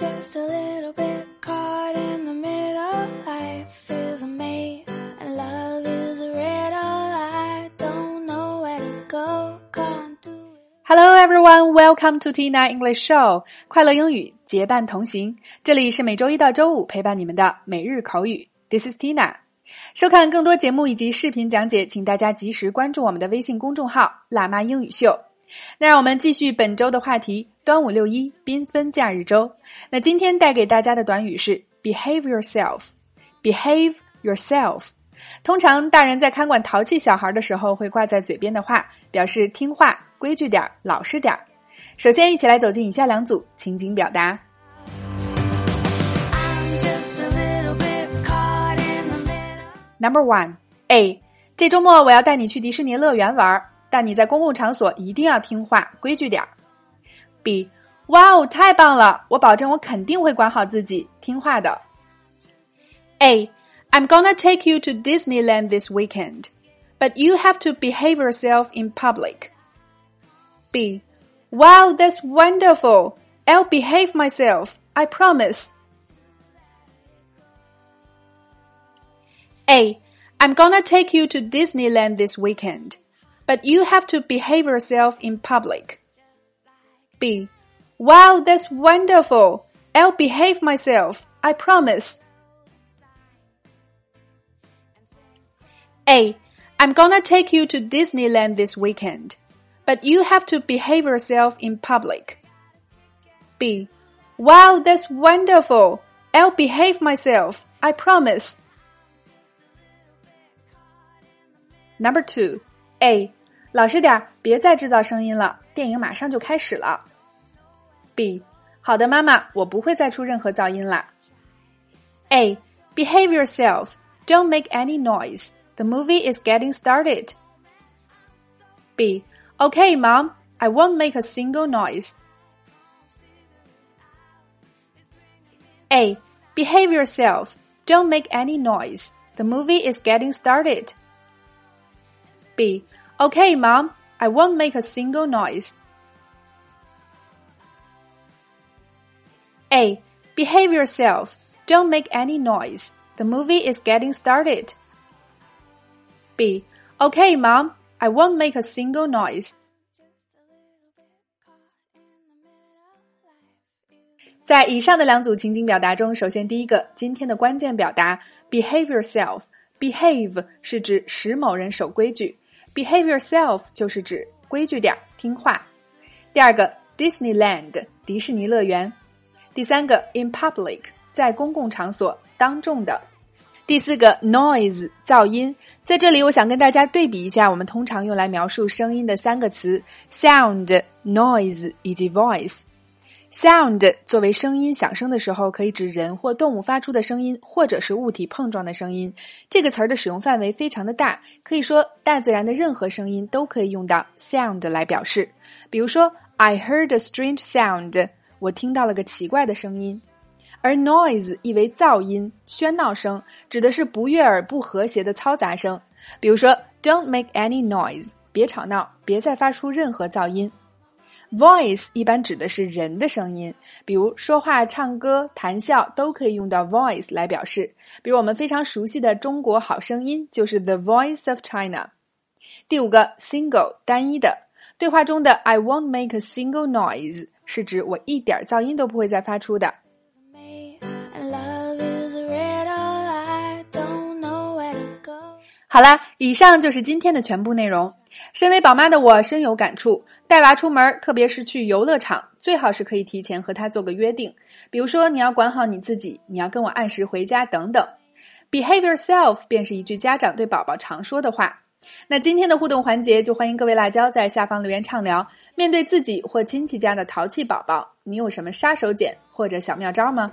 [0.00, 3.06] just a little bit caught in the middle.
[3.26, 4.86] Life is a maze
[5.20, 6.72] and love is a riddle.
[6.72, 10.60] I don't know where to go, can't do it.
[10.84, 15.36] Hello everyone, welcome to Tina English Show，快乐英语结伴同行。
[15.62, 18.48] 这里是每周一到周五陪伴你们的每日口语。
[18.70, 19.34] This is Tina。
[19.92, 25.20] 收看更多节目以及视频讲解，请大家及时关注我们的微信公众号“辣妈英语秀”。
[25.78, 29.50] 那让我们继续本周的话题：端午六一缤纷假日周。
[29.90, 32.82] 那今天带给大家的短语是 “behave yourself”。
[33.42, 34.88] behave yourself。
[35.42, 41.40] 通常大人在看管淘气小孩的时候会挂在嘴边的话，表示听话、规矩点儿、老实点儿。
[41.96, 44.38] 首先，一起来走进以下两组情景表达。
[49.98, 50.54] Number one
[50.88, 51.20] A，
[51.56, 56.47] 这周末我要带你去迪士尼乐园玩儿，但你在公共场所一定要听话，规矩点儿。
[57.43, 57.69] B，
[58.07, 59.25] 哇哦，太棒了！
[59.29, 61.81] 我保证我肯定会管好自己，听话的。
[63.19, 66.45] A，I'm gonna take you to Disneyland this weekend,
[66.99, 69.51] but you have to behave yourself in public.
[70.71, 71.01] B,
[71.51, 73.17] wow, that's wonderful.
[73.45, 74.73] I'll behave myself.
[74.93, 75.67] I promise.
[79.67, 79.97] A.
[80.37, 82.97] I'm gonna take you to Disneyland this weekend,
[83.50, 86.00] but you have to behave yourself in public.
[87.18, 87.48] B.
[87.98, 89.66] Wow, that's wonderful.
[89.92, 91.26] I'll behave myself.
[91.42, 92.20] I promise.
[96.08, 96.36] A.
[96.78, 99.34] I'm gonna take you to Disneyland this weekend,
[99.84, 102.38] but you have to behave yourself in public.
[103.58, 103.88] B.
[104.38, 106.04] Wow, that's wonderful.
[106.32, 107.66] I'll behave myself.
[107.82, 108.60] I promise.
[111.98, 112.60] Number two,
[113.02, 113.32] A.
[113.71, 117.01] 老实点儿，别再制造声音了，电影马上就开始了。
[118.15, 118.41] B.
[118.81, 121.05] 好的，妈妈，我不会再出任何噪音啦。
[122.29, 122.57] A.
[122.95, 123.95] Behave yourself.
[124.25, 125.49] Don't make any noise.
[125.75, 127.33] The movie is getting started.
[128.95, 129.23] B.
[129.57, 130.31] Okay, mom.
[130.57, 132.13] I won't make a single noise.
[135.89, 136.17] A.
[136.55, 137.55] Behave yourself.
[137.85, 139.11] Don't make any noise.
[139.35, 140.93] The movie is getting started.
[142.55, 142.85] B.
[143.19, 143.91] Okay, mom.
[144.19, 145.71] I won't make a single noise.
[149.71, 150.01] A.
[150.35, 151.35] Behave yourself.
[151.67, 152.91] Don't make any noise.
[153.17, 154.73] The movie is getting started.
[156.37, 156.63] B.
[156.99, 157.71] Okay, mom.
[157.99, 159.53] I won't make a single noise.
[164.43, 168.21] 在以上的两组情景表达中，首先第一个，今天的关键表达
[168.51, 172.37] behave yourself。behave 是指使某人守规矩
[172.74, 175.60] ，behave yourself 就是指规矩点儿，听话。
[176.32, 178.92] 第二个 Disneyland 迪士尼乐园。
[179.52, 180.80] 第三个 in public
[181.12, 183.00] 在公共场所当众的。
[183.66, 185.54] 第四个 noise 噪音，
[185.84, 192.62] 在这里我想跟大家对比一下我们通常用来描述声音的三个词：sound、noise 以及 voice。
[193.32, 199.12] Sound 作为声音响声的时候，可以指人或动物发出的声音，或者是物体碰撞的声音。
[199.48, 205.28] 这个词儿的使用范围非常的大，可以说大自然的任何声音都可以用到 sound 来表示。
[205.70, 208.08] 比如说，I heard a strange sound，
[208.40, 210.02] 我听到了个奇怪的声音。
[210.60, 215.80] 而 noise 意为噪音、喧闹声，指的是不悦耳、不和谐的嘈杂声。
[216.18, 216.50] 比如说
[216.82, 220.50] ，Don't make any noise，别吵闹，别再发出任何噪音。
[221.32, 223.54] Voice 一般指的是人的声音，
[223.84, 227.72] 比如说话、唱歌、谈笑都可以用到 voice 来表示。
[228.02, 231.88] 比如我们非常熟悉的中国好声音就是 the voice of China
[232.68, 234.36] 第五个 single 单一的
[234.76, 239.72] 对话中的 i won't make a single noise 是指我一点噪音都不会再发出的。
[245.68, 247.92] 好啦，以上就是今天的全部内容。
[248.32, 254.32] 身为宝妈的我深有感触，带娃出门，特别是去游乐场，最好是可以提前和他做个约定，
[254.70, 257.86] 比如说你要管好你自己，你要跟我按时回家等等。
[258.50, 261.60] Behave yourself 便是一句家长对宝宝常说的话。
[262.06, 265.26] 那今天的互动环节，就欢迎各位辣椒在下方留言畅聊。
[265.54, 270.32] 面对自己或亲戚家的淘气宝宝，你有什么杀手锏或者小妙招吗？